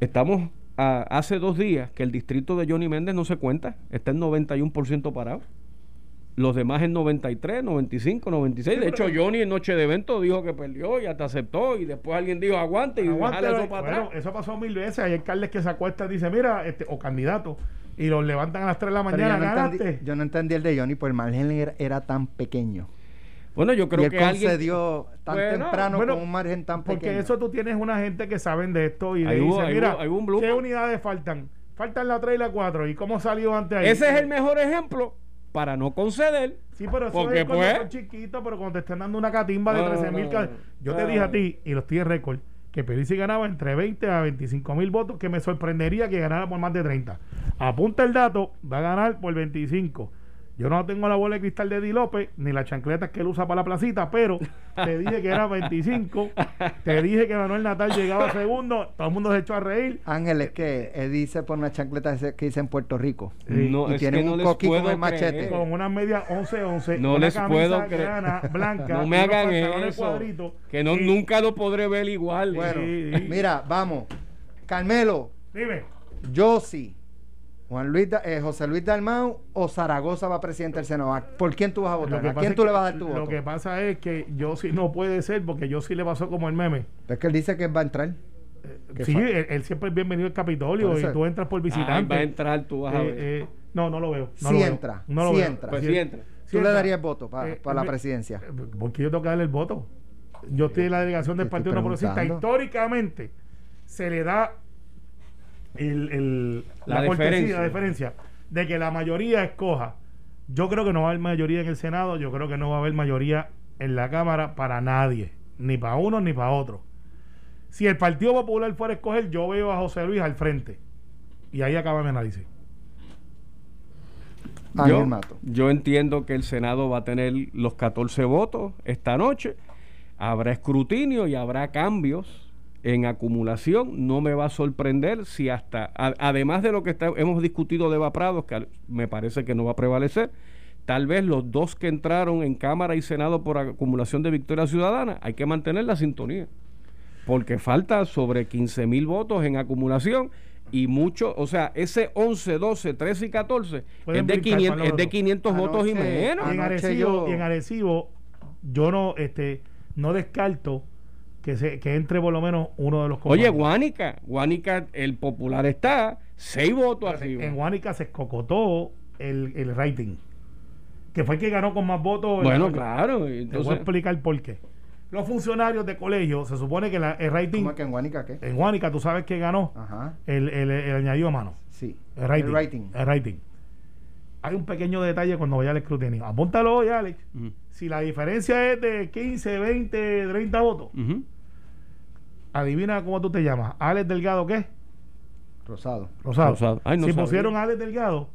[0.00, 4.12] Estamos a- hace dos días que el distrito de Johnny Méndez no se cuenta, está
[4.12, 5.40] en 91% parado.
[6.36, 8.78] Los demás en 93, 95, 96.
[8.78, 11.78] De hecho, Johnny en noche de evento dijo que perdió y hasta aceptó.
[11.78, 14.18] Y después alguien dijo aguante y Aguante, jale eso para bueno, atrás.
[14.20, 14.98] eso pasó mil veces.
[14.98, 17.56] Hay alcaldes que se acuestan y dicen, mira, este, o candidatos,
[17.96, 20.54] y los levantan a las 3 de la mañana, yo, no entendí, yo no entendí
[20.54, 22.88] el de Johnny, pues el margen era, era tan pequeño.
[23.54, 24.50] Bueno, yo y creo él que alguien.
[24.50, 27.20] concedió tan Bueno, temprano bueno, con un margen tan Porque pequeño.
[27.20, 30.40] eso tú tienes una gente que saben de esto y le ahí mira, hubo- ahí.
[30.40, 31.48] ¿qué unidades faltan?
[31.74, 32.86] Faltan la 3 y la 4.
[32.88, 33.86] ¿Y cómo salió antes ahí?
[33.88, 35.14] Ese es el mejor ejemplo
[35.52, 36.58] para no conceder.
[36.72, 39.32] Sí, pero eso Porque, es cuando pues- son chiquitos, pero cuando te están dando una
[39.32, 40.28] catimba de No, 13 mil...
[40.30, 40.48] no, no.
[40.82, 41.08] Yo te No.
[41.08, 42.38] dije a ti, y los estoy en récord,
[42.76, 46.58] que Pierluisi ganaba entre 20 a 25 mil votos, que me sorprendería que ganara por
[46.58, 47.18] más de 30.
[47.58, 50.12] Apunta el dato, va a ganar por 25.
[50.58, 53.26] Yo no tengo la bola de cristal de Di López, ni las chancletas que él
[53.26, 54.38] usa para la placita, pero
[54.74, 56.30] te dije que era 25.
[56.82, 58.94] te dije que Manuel Natal llegaba segundo.
[58.96, 60.00] Todo el mundo se echó a reír.
[60.06, 63.34] Ángel, es que Eddie se pone una chancleta que dice en Puerto Rico.
[63.46, 65.30] No, y tiene no un les coquí con el machete.
[65.32, 65.50] creer.
[65.50, 67.00] Con una media 11-11.
[67.00, 68.02] No una les camisa puedo creer.
[68.02, 68.94] grana, blanca.
[68.94, 70.18] No me hagan eso.
[70.70, 72.54] Que no, Y- nunca lo podré ver igual.
[72.54, 73.26] Bueno, Sí, sí.
[73.28, 74.04] mira, vamos.
[74.64, 75.82] Carmelo, Dime.
[76.34, 76.95] Josi,
[77.68, 81.20] Juan Luis, eh, José Luis Dalmau o Zaragoza va presidente del Senado.
[81.36, 82.24] ¿Por quién tú vas a votar?
[82.24, 83.18] ¿A quién tú que- le vas a dar tu voto?
[83.20, 86.28] Lo que pasa es que yo sí no puede ser porque yo sí le pasó
[86.28, 86.86] como el meme.
[87.08, 88.14] Es que él dice que va a entrar.
[88.94, 92.12] ¿Qué Sí, él, él siempre es bienvenido al Capitolio y tú entras por visitante.
[92.14, 93.14] va a entrar, tú vas a Eh, ver.
[93.18, 94.30] eh, no, no lo veo.
[94.42, 94.68] No Sí lo veo.
[94.68, 95.46] entra, No lo sí veo.
[95.46, 95.70] entra.
[95.70, 96.18] Pues Sí- sí entra.
[96.20, 96.72] sí Tú le entra.
[96.72, 98.40] darías voto para Eh, la presidencia.
[98.48, 99.86] eh, Porque yo tengo que darle el voto.
[100.50, 102.24] Yo estoy en la delegación del Partido No Progresista.
[102.24, 103.30] Históricamente
[103.84, 104.52] se le da
[105.78, 107.56] el, el- La la, cortesía, deferencia.
[107.58, 108.14] la deferencia
[108.50, 109.96] de que la mayoría escoja.
[110.48, 112.16] Yo creo que no va a haber mayoría en el Senado.
[112.16, 115.32] Yo creo que no va a haber mayoría en la Cámara para nadie.
[115.58, 116.82] Ni para uno ni para otro.
[117.70, 120.78] Si el Partido Popular fuera a escoger, yo veo a José Luis al frente.
[121.52, 122.46] Y ahí acaba mi análisis.
[124.76, 125.38] Ángel yo, Mato.
[125.42, 129.56] yo entiendo que el Senado va a tener los 14 votos esta noche.
[130.18, 132.45] Habrá escrutinio y habrá cambios
[132.94, 134.06] en acumulación.
[134.06, 137.90] No me va a sorprender si hasta, a- además de lo que está- hemos discutido
[137.90, 140.30] de Eva Prados, que me parece que no va a prevalecer,
[140.84, 145.18] tal vez los dos que entraron en Cámara y Senado por acumulación de victoria ciudadana,
[145.20, 146.46] hay que mantener la sintonía.
[147.26, 150.30] Porque falta sobre 15 mil votos en acumulación
[150.70, 154.76] y mucho, o sea, ese 11, 12, 13 y 14 Pueden es de, brincar 500,
[154.78, 156.46] para es de los 500 votos y menos.
[156.48, 158.10] Y en, Arecibo, yo- y en Arecibo,
[158.62, 159.62] yo no, este,
[159.96, 160.84] no descarto
[161.46, 163.52] que se, que entre por lo menos uno de los Oye, comandantes.
[163.56, 167.44] Guánica, Guánica, el popular está, 6 votos arriba.
[167.44, 170.16] En Guánica se escocotó el, el rating.
[171.12, 172.38] Que fue el que ganó con más votos.
[172.38, 173.18] en Bueno, la- claro.
[173.18, 174.58] Te voy a Entonces, explicar por qué.
[175.12, 178.26] Los funcionarios de colegio, se supone que la- el rating ¿Cómo es que en Guanica
[178.26, 178.38] qué?
[178.42, 181.54] en Guánica, tú sabes que ganó Ajá, el, el, el añadido a mano.
[181.70, 181.94] sí.
[182.16, 182.80] El rating, El rating.
[182.92, 183.34] el rating.
[184.42, 186.24] Hay un pequeño detalle cuando vaya al escrutinio.
[186.26, 187.18] Apúntalo hoy, Alex.
[187.70, 191.22] Si la diferencia es de 15, 20, 30 votos, ujú.
[192.60, 193.74] Adivina cómo tú te llamas.
[193.78, 194.66] Alex Delgado, ¿qué?
[195.66, 196.08] Rosado.
[196.22, 196.50] Rosado.
[196.50, 196.80] Rosado.
[196.84, 197.24] Ay, no si sabía.
[197.24, 198.28] pusieron a Alex Delgado,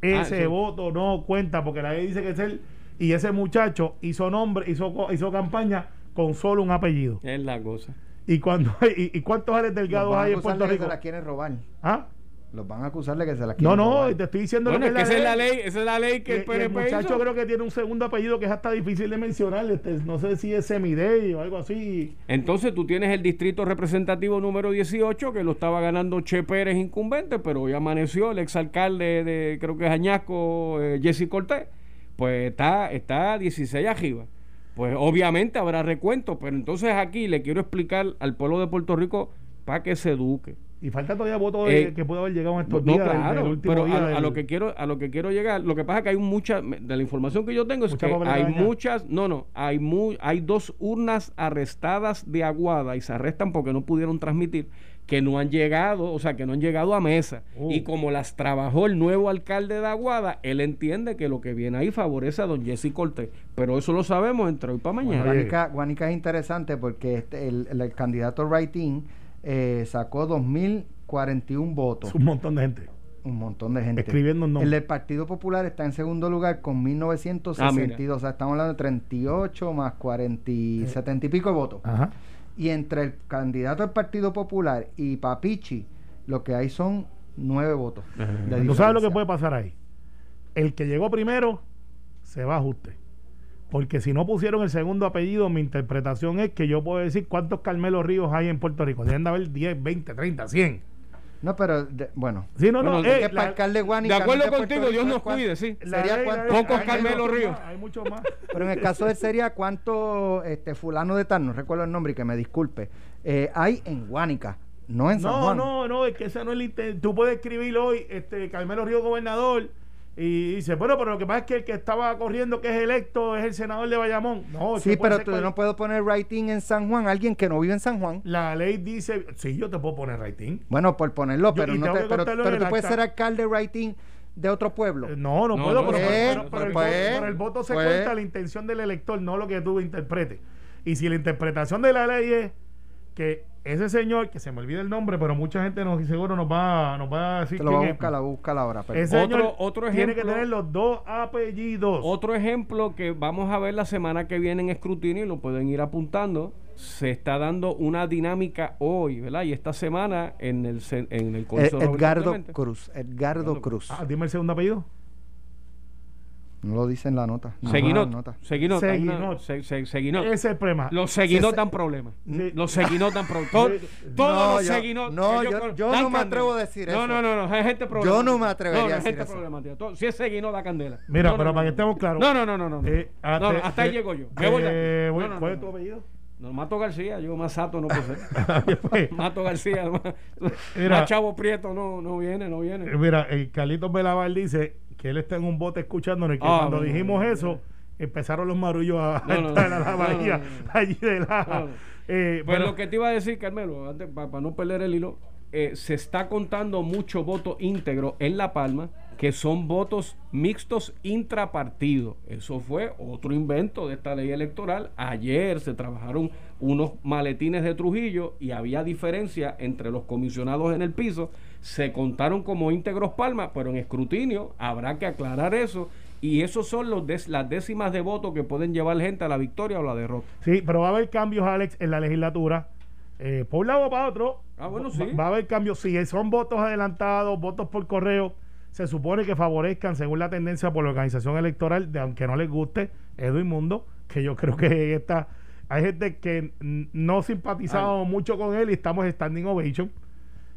[0.00, 0.46] ese sí.
[0.46, 2.60] voto no cuenta porque la ley dice que es él.
[2.98, 7.20] Y ese muchacho hizo nombre, hizo, hizo campaña con solo un apellido.
[7.22, 7.94] Es la cosa.
[8.26, 10.84] ¿Y, cuando, y, y cuántos Alex Delgados hay en Puerto Rico?
[10.84, 11.52] se la quieren robar.
[11.82, 12.06] ¿Ah?
[12.52, 14.14] Los van a acusar de que se la No, quieren no, robar.
[14.14, 15.60] te estoy diciendo Bueno, es lo que que esa es la ley.
[15.64, 17.18] esa es la ley que Y- el el PNP muchacho hizo.
[17.20, 19.70] creo que tiene un segundo apellido que es hasta difícil de mencionar.
[19.70, 22.16] este, no sé si es Semidey o algo así.
[22.26, 27.38] Entonces tú tienes el distrito representativo número 18 que lo estaba ganando Che Pérez incumbente,
[27.38, 31.68] pero hoy amaneció el exalcalde de, creo que es Añasco, eh, Jesse Cortés,
[32.16, 34.26] pues está, está 16 arriba.
[34.74, 39.30] Pues obviamente habrá recuento, pero entonces aquí le quiero explicar al pueblo de Puerto Rico
[39.64, 40.56] para que se eduque.
[40.82, 43.08] Y falta todavía voto de- Eh, que puede haber llegado en estos No, días.
[43.10, 45.74] claro, del último pero día a, lo que quiero a lo que quiero llegar, lo
[45.74, 48.14] que pasa es que hay mucha de la información que yo tengo es Mucha que
[48.28, 53.52] hay muchas, no, no, hay mu- hay dos urnas arrestadas de Aguada y se arrestan
[53.52, 54.68] porque no pudieron transmitir
[55.06, 57.42] que no han llegado, o sea, que no han llegado a mesa.
[57.56, 57.72] Uh.
[57.72, 61.78] Y como las trabajó el nuevo alcalde de Aguada, él entiende que lo que viene
[61.78, 65.34] ahí favorece a don Jesse Cortés, pero eso lo sabemos entre hoy para mañana.
[65.72, 69.02] Guanica es interesante porque este, el, el- el candidato Writing
[69.42, 72.10] eh, sacó 2.041 votos.
[72.10, 72.88] Es un montón de gente.
[73.22, 74.00] Un montón de gente.
[74.02, 74.64] Escribiendo un nombre.
[74.64, 78.16] El del Partido Popular está en segundo lugar con 1962.
[78.16, 81.80] o sea, estamos hablando de 38 más 40 y 70 y pico de votos.
[81.84, 82.10] Ajá.
[82.56, 85.86] Y entre el candidato del Partido Popular y Papichi,
[86.26, 88.04] lo que hay son nueve votos.
[88.66, 89.74] ¿Tú sabes lo que puede pasar ahí?
[90.54, 91.62] El que llegó primero
[92.22, 92.96] se va a ajuste.
[93.70, 97.60] Porque si no pusieron el segundo apellido, mi interpretación es que yo puedo decir cuántos
[97.60, 99.04] Carmelo Ríos hay en Puerto Rico.
[99.04, 100.82] Deben de haber 10, 20, 30, 100.
[101.42, 102.46] No, pero de- bueno.
[102.56, 102.90] Sí, no, no.
[102.98, 105.78] Bueno, eh, la- de acuerdo no contigo, Rico, Dios nos cuide, sí.
[105.82, 107.52] la sería ley- cuánto- la ley- Pocos hay Carmelo Ríos.
[107.52, 108.22] más, Hay muchos más.
[108.52, 111.92] Pero en el caso de él sería cuánto este fulano de tal, no recuerdo el
[111.92, 112.90] nombre y que me disculpe,
[113.24, 115.56] eh, hay en Guánica, no en San No, Juan.
[115.56, 118.84] no, no, es que ese no es el inten- Tú puedes escribir hoy, este, Carmelo
[118.84, 119.70] Río gobernador,
[120.16, 122.82] y dice, bueno, pero lo que pasa es que el que estaba corriendo, que es
[122.82, 124.44] electo, es el senador de Bayamón.
[124.52, 127.58] No, Sí, pero tú cual- no puedes poner writing en San Juan, alguien que no
[127.60, 128.20] vive en San Juan.
[128.24, 130.58] La ley dice, sí, yo te puedo poner rating.
[130.68, 132.88] Bueno, por ponerlo, Yo- pero y no te, pero, pero tú el puedes acta.
[132.88, 133.94] ser alcalde writing
[134.36, 135.08] de otro pueblo.
[135.08, 135.98] Eh, No, no, No, puedo, no, pero,
[136.50, 137.86] pero el, pues, voto, pero el voto se pues.
[137.86, 140.38] cuenta la intención del elector, no lo que tú interpretes.
[140.84, 142.52] Y si la interpretación de la ley es
[143.14, 146.50] que ese señor, que se me olvida el nombre, pero mucha gente nos, seguro nos
[146.50, 148.82] va, nos va a decir Te lo quién a buscar, la busca ahora.
[148.82, 152.00] pero- Ese Otro- señor otro tiene que tener los dos apellidos.
[152.02, 155.68] Otro ejemplo que vamos a ver la semana que viene en escrutinio y lo pueden
[155.68, 156.52] ir apuntando.
[156.74, 159.42] Se está dando una dinámica hoy, ¿verdad?
[159.42, 162.36] Y esta semana en el, en el Roberto Edgardo.
[162.52, 162.90] Cruz.
[162.94, 163.90] Edgardo Cruz.
[163.90, 164.84] Ah, dime el segundo apellido.
[166.62, 167.54] No lo dice en la nota.
[167.62, 168.08] No, Seguinot.
[168.10, 168.36] no, nota.
[168.42, 168.80] Seguinot.
[168.80, 169.38] Seguinot.
[169.40, 170.24] se- se- Seguinot.
[170.26, 170.88] Ese es el problema.
[170.92, 172.12] Los Seguinot se- dan problemas.
[172.26, 172.52] Sí.
[172.54, 173.50] Los Seguinot dan problemas.
[173.52, 173.88] Todos Sí.
[174.14, 175.12] todos No, los yo- Seguinot.
[175.12, 177.06] no, yo- no me atrevo a decir no, eso.
[177.06, 177.52] No, no, no.
[177.54, 178.14] Hay gente problemática.
[178.16, 179.32] Yo no me atrevería No, no, a decir gente
[179.70, 179.76] eso.
[179.76, 180.98] Todo- Si es Seguinot, da candela.
[181.08, 182.20] Mira, No, pero no, para no, que estemos claros.
[182.20, 182.68] No, no, no, no.
[182.68, 182.88] no, no.
[182.88, 184.26] Eh, No, no, te- hasta ahí llego yo.
[184.38, 186.04] Me voy eh, voy- ¿Cuál es tu apellido?
[186.40, 188.78] No, Mato García, yo más Sato no puedo ser.
[188.80, 190.00] Pues, Mato García, más,
[190.74, 191.00] Mira.
[191.00, 192.90] más Chavo Prieto no, no viene, no viene.
[192.90, 196.46] Eh, Mira, el Carlitos Belaval dice que él está en un bote escuchándonos y que
[196.46, 197.60] Ah, cuando no, dijimos no, eso,
[197.98, 200.40] empezaron los marullos a entrar a la bahía
[200.72, 201.66] allí de la...
[202.08, 204.94] Eh, Pues pero- lo que te iba a decir, Carmelo, antes, para no perder el
[204.94, 205.18] hilo,
[205.52, 208.88] eh, se está contando mucho voto íntegro en La Palma,
[209.20, 212.16] que son votos mixtos intrapartidos.
[212.26, 214.92] Eso fue otro invento de esta ley electoral.
[214.96, 220.92] Ayer se trabajaron unos maletines de Trujillo y había diferencia entre los comisionados en el
[220.94, 221.30] piso.
[221.60, 225.90] Se contaron como íntegros Palma, pero en escrutinio habrá que aclarar eso.
[226.22, 229.36] Y esos son los des- las décimas de voto que pueden llevar gente a la
[229.36, 230.26] victoria o la derrota.
[230.44, 232.68] Sí, pero va a haber cambios, Alex, en la legislatura.
[233.18, 234.40] Eh, por un lado o para otro.
[234.56, 235.04] Ah, bueno, sí.
[235.18, 235.78] Va, a haber cambios.
[235.78, 238.32] Si son votos adelantados, votos por correo,
[238.70, 242.48] se supone que favorezcan, según la tendencia por la organización electoral, de aunque no les
[242.48, 245.28] guste, Edwin Mundo, que yo creo que está.
[245.68, 249.90] Hay gente que no simpatizado mucho con él y estamos standing ovation.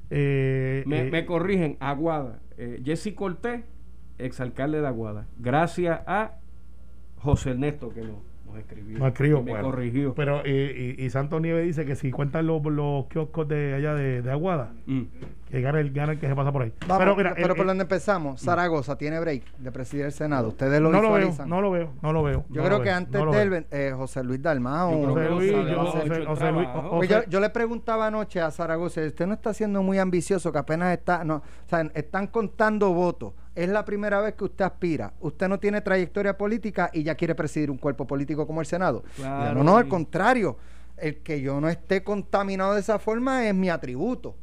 [0.09, 2.39] Eh, Me, eh, me corrigen, Aguada.
[2.57, 3.61] Eh, Jesse Cortés,
[4.17, 5.27] exalcalde de Aguada.
[5.37, 6.37] Gracias a
[7.17, 8.99] José Ernesto que nos, nos escribió.
[8.99, 9.65] No escribo, Y me bueno.
[9.71, 10.13] corrigió.
[10.13, 13.93] Pero, eh, y, y Santos Nieves dice que si cuentan los, los kioscos de allá
[13.95, 15.01] de, de Aguada, Mm.
[15.49, 16.73] que gana el, gana el que se pasa por ahí.
[16.87, 20.49] Vamos, pero mira, pero el- por donde empezamos, Zaragoza tiene break de presidir el Senado.
[20.49, 22.45] Ustedes lo no lo veo, no lo veo, no lo veo.
[22.49, 23.63] yo no creo que veo, antes no lo de él, veo.
[23.71, 25.13] eh, José Luis Dalmao.
[25.13, 25.29] José
[26.51, 30.51] Luis, Pues yo, yo le preguntaba anoche a Zaragoza, usted no está siendo muy ambicioso,
[30.51, 33.33] que apenas está, no, o sea, están contando votos.
[33.55, 35.13] Es la primera vez que usted aspira.
[35.19, 39.03] Usted no tiene trayectoria política y ya quiere presidir un cuerpo político como el Senado.
[39.15, 40.57] Claro, no, no, al contrario.
[40.97, 44.35] El que yo no esté contaminado de esa forma es mi atributo.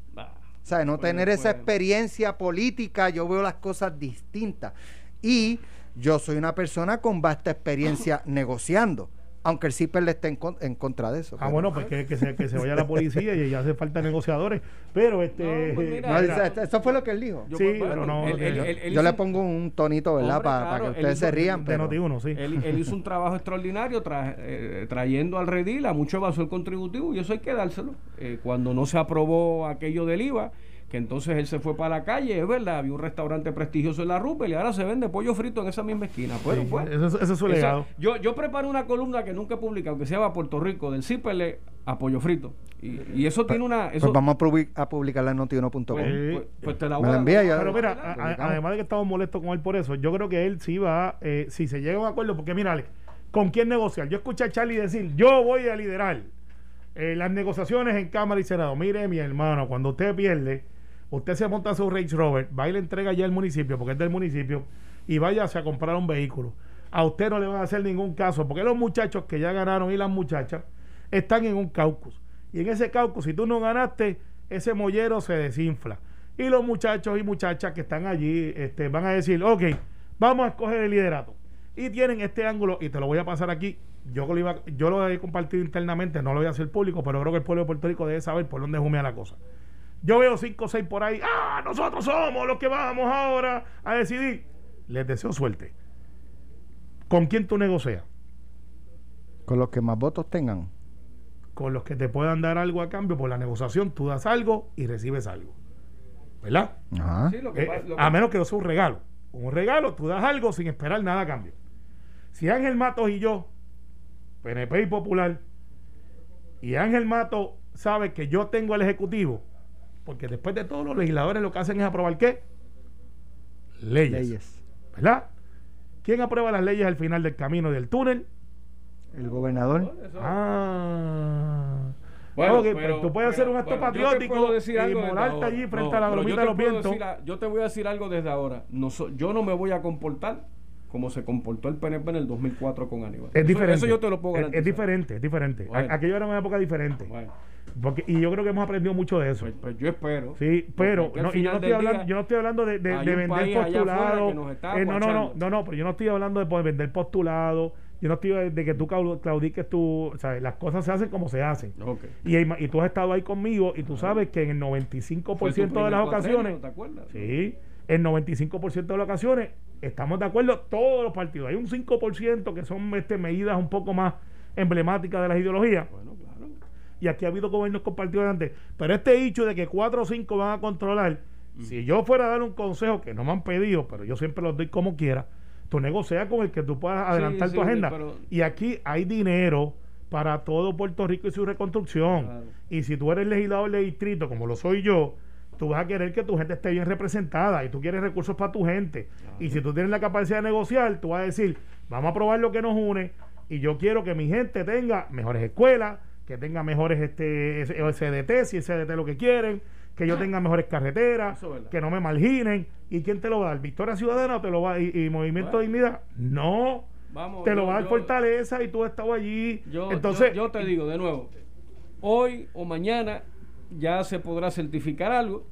[0.63, 1.55] O sea, no Pues, tener esa pues.
[1.57, 4.75] experiencia política, yo veo las cosas distintas.
[5.23, 5.59] Y
[5.97, 9.11] yo soy una persona con vasta experiencia negociando,
[9.43, 11.37] aunque el CIPER le esté en, con- en contra de eso.
[11.37, 13.73] Ah, pero- bueno, pues que, que se, que se vaya la policía y ya hace
[13.75, 14.61] falta negociadores.
[14.93, 15.45] Pero este.
[15.45, 16.35] No, pues mira, No, Mira.
[16.35, 17.47] dice, esto- eso fue lo que él dijo.
[17.49, 19.71] yo- Sí, bueno, pero no, él- él- yo- él- él yo hizo le pongo un
[19.71, 20.37] tonito, ¿verdad?
[20.37, 21.61] Hombre, para claro, que ustedes hizo- se rían.
[21.65, 22.31] de Pero, Noti1, sí.
[22.37, 27.15] Él, él hizo un trabajo extraordinario tra- eh, trayendo al redil a mucho evasor contributivo
[27.15, 27.95] y eso hay que dárselo.
[28.19, 30.53] Eh, cuando no se aprobó aquello del IVA,
[30.91, 34.09] que entonces él se fue para la calle, es verdad, había un restaurante prestigioso en
[34.09, 36.35] la Rupel y ahora se vende pollo frito en esa misma esquina.
[36.45, 37.87] Bueno, Sí, pues, ese, es- su esa- legado.
[37.97, 41.05] yo, yo preparo una columna que nunca he publicado, que se llama Puerto Rico, del
[41.05, 42.53] CIPEL a pollo frito.
[42.83, 43.89] Y, y eso tiene una...
[43.93, 45.85] Eso, pues vamos a, publi- a publicarla en notiuno.com.
[45.85, 46.31] pues, Sí.
[46.33, 47.59] pues- pues te la Me voy la a- envía ya.
[47.59, 50.29] Pero mira, a- a- además de que estamos molestos con él por eso, yo creo
[50.29, 52.89] que él sí va, eh, si se llega a un acuerdo, porque mira, Alex,
[53.31, 54.09] ¿con quién negociar?
[54.09, 56.23] Yo escuché a Charlie decir, yo voy a liderar
[56.97, 58.75] eh, las negociaciones en Cámara y Senado.
[58.75, 60.65] Mire, mi hermano, cuando usted pierde,
[61.11, 63.99] usted se monta su Range Rover, va y le entrega ya al municipio, porque es
[63.99, 64.65] del municipio,
[65.07, 66.55] y váyase a comprar un vehículo.
[66.91, 69.93] A usted no le van a hacer ningún caso, porque los muchachos que ya ganaron
[69.93, 70.65] y las muchachas
[71.11, 72.21] están en un caucus.
[72.53, 74.19] Y en ese caucus, si tú no ganaste,
[74.49, 75.99] ese mollero se desinfla.
[76.37, 79.63] Y los muchachos y muchachas que están allí este, van a decir, ok,
[80.19, 81.35] vamos a escoger el liderato.
[81.77, 83.79] Y tienen este ángulo, y te lo voy a pasar aquí.
[84.13, 87.21] Yo lo, iba, yo lo he compartido internamente, no lo voy a hacer público, pero
[87.21, 89.37] creo que el pueblo de Puerto Rico debe saber por dónde jumea la cosa.
[90.03, 93.95] Yo veo cinco o seis por ahí, ah, nosotros somos los que vamos ahora a
[93.95, 94.47] decidir.
[94.89, 95.75] Les deseo suerte.
[97.09, 98.03] ¿Con quién tú negocias?
[99.45, 100.71] Con los que más votos tengan.
[101.55, 104.71] Con los que te puedan dar algo a cambio por la negociación, tú das algo
[104.77, 105.55] y recibes algo.
[106.43, 106.79] ¿Verdad?
[106.99, 107.31] Ajá.
[107.31, 109.01] Sí, lo que Eh, pasa- lo que- a menos que no sea un regalo.
[109.33, 111.53] Un regalo, tú das algo sin esperar nada a cambio.
[112.33, 113.49] Si Ángel Matos y yo,
[114.43, 115.41] PNP y Popular,
[116.63, 119.43] y Ángel Matos sabe que yo tengo el Ejecutivo,
[120.05, 122.43] porque después de todo los legisladores lo que hacen es aprobar qué?
[123.83, 124.13] Leyes.
[124.13, 124.63] Leyes.
[124.95, 125.25] ¿Verdad?
[126.03, 128.27] ¿Quién aprueba las leyes al final del camino del túnel?
[129.17, 129.95] El gobernador.
[130.05, 131.93] Eso- Ah.
[132.37, 134.53] Bueno, Ok, pero- pero tú puedes pero- hacer un acto bueno, yo te patriótico puedo
[134.53, 135.47] decir y ahora.
[135.47, 136.85] allí frente No, a la bromita de los vientos.
[136.85, 138.65] decir yo te voy a decir algo desde ahora.
[138.71, 140.47] No so- yo no me voy a comportar
[140.91, 143.31] como se comportó el PNP en el 2004 con Aníbal.
[143.35, 143.75] Es diferente.
[143.75, 144.59] Eso yo te lo puedo Es- garantizar.
[144.61, 145.65] Es, diferente, es diferente.
[145.67, 145.89] Bueno.
[145.93, 147.05] Aquello era una época diferente.
[147.05, 147.33] Bueno,
[147.81, 149.45] Porque, y yo creo que hemos aprendido mucho de eso.
[149.47, 150.35] pues, pues yo espero.
[150.37, 153.55] Sí, pero no, y yo no estoy hablando, día yo no estoy hablando de, vender
[153.55, 154.35] postulados.
[154.77, 157.73] Eh, no, no, no, no, no, pero yo no estoy hablando de poder vender postulados.
[158.01, 161.11] Yo no estoy de, de que tú clau- claudiques o sea, las cosas se hacen
[161.11, 161.75] como se hacen.
[162.25, 165.75] Y, tú has estado ahí conmigo y tú sabes que en el 95% Fue tu
[165.85, 167.07] de las ocasiones, ¿te acuerdas?
[167.13, 167.57] sí,
[167.89, 169.51] el 95% de las ocasiones
[169.83, 171.49] estamos de acuerdo todos los partidos.
[171.49, 174.15] Hay un 5% que son este, medidas un poco más
[174.57, 175.91] emblemáticas de las ideologías.
[175.91, 176.10] Bueno.
[177.01, 178.53] Y aquí ha habido gobiernos compartidos antes.
[178.77, 181.21] Pero este hecho de que 4 o 5 van a controlar,
[181.61, 184.43] si yo fuera a dar un consejo que no me han pedido, pero yo siempre
[184.43, 185.27] los doy como quiera,
[185.69, 187.91] tú negocia con el que tú puedas adelantar sí, tu agenda.
[187.91, 189.75] pero- Y aquí hay dinero
[190.11, 192.25] para todo Puerto Rico y su reconstrucción.
[192.25, 192.45] Claro.
[192.69, 195.15] Y si tú eres legislador de distrito, como lo soy yo,
[195.59, 198.51] tú vas a querer que tu gente esté bien representada y tú quieres recursos para
[198.51, 199.09] tu gente.
[199.39, 201.57] Y si tú tienes la capacidad de negociar, tú vas a decir,
[201.89, 203.13] vamos a probar lo que nos une
[203.49, 205.99] y yo quiero que mi gente tenga mejores escuelas,
[206.31, 209.61] que tenga mejores este SDT, si SDT lo que quieren,
[209.97, 212.69] que yo tenga mejores carreteras, es que no me marginen.
[212.89, 213.61] ¿Y quién te lo va a dar?
[213.61, 215.67] ¿Victoria Ciudadana o te lo va y, y Movimiento Bueno.
[215.73, 216.01] Dignidad?
[216.17, 216.85] No.
[217.13, 219.61] Vamos, te lo yo- va a dar yo- Fortaleza y tú has estado allí.
[219.73, 221.31] Yo, Entonces, yo, yo te digo de nuevo,
[222.01, 223.23] hoy o mañana
[223.77, 225.45] ya se podrá certificar algo.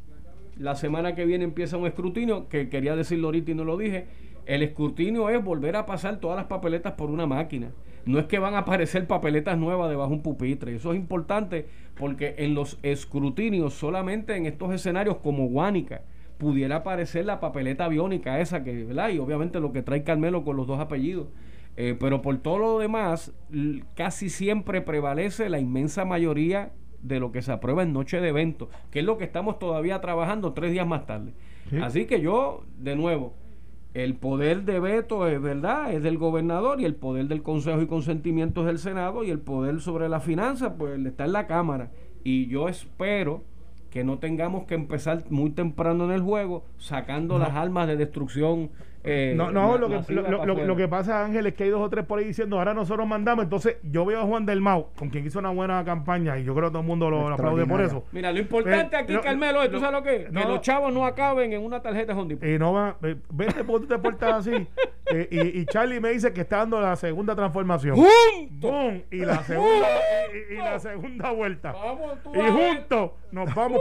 [0.58, 4.06] La semana que viene empieza un escrutinio, que quería decirlo ahorita y no lo dije.
[4.49, 7.70] El escrutinio es volver a pasar todas las papeletas por una máquina.
[8.07, 10.74] No es que van a aparecer papeletas nuevas debajo de un pupitre.
[10.74, 16.01] Eso es importante porque en los escrutinios, solamente en estos escenarios como Guánica,
[16.38, 19.11] pudiera aparecer la papeleta biónica esa que, ¿verdad?
[19.11, 21.26] Y obviamente lo que trae Carmelo con los dos apellidos.
[21.76, 23.34] Eh, pero por todo lo demás,
[23.94, 26.72] casi siempre prevalece la inmensa mayoría
[27.03, 30.01] de lo que se aprueba en noche de evento, que es lo que estamos todavía
[30.01, 31.34] trabajando tres días más tarde.
[31.68, 31.76] Sí.
[31.82, 33.34] Así que yo, de nuevo,
[33.95, 37.86] el poder de veto es verdad, es del gobernador y el poder del Consejo y
[37.86, 41.91] consentimiento es del Senado y el poder sobre la finanza pues está en la Cámara.
[42.22, 43.43] Y yo espero
[43.91, 48.70] que no tengamos que empezar muy temprano en el juego sacando las armas de destrucción.
[49.05, 52.05] Eh, No, no, lo que, lo, que pasa, Ángel, es que hay dos o tres
[52.05, 53.44] por ahí diciendo, ahora nosotros mandamos.
[53.44, 56.55] Entonces, yo veo a Juan del Mau, con quien hizo una buena campaña, y yo
[56.55, 58.05] creo que todo el mundo lo, lo aplaude por eso.
[58.12, 60.40] Mira, lo importante Eh, aquí, no, Carmelo, es, ¿tú sabes lo que no.
[60.40, 62.49] que los chavos no acaben en una tarjeta Home Depot.
[62.49, 64.66] Y no va, eh, vete porque tú te portas así.
[65.11, 67.96] Eh, y, y Charlie me dice que está dando la segunda transformación.
[67.96, 69.01] ¡Bum!
[69.11, 69.88] Y la segunda,
[70.51, 71.72] y, la segunda vuelta.
[71.72, 73.80] Vamos tú Y juntos nos vamos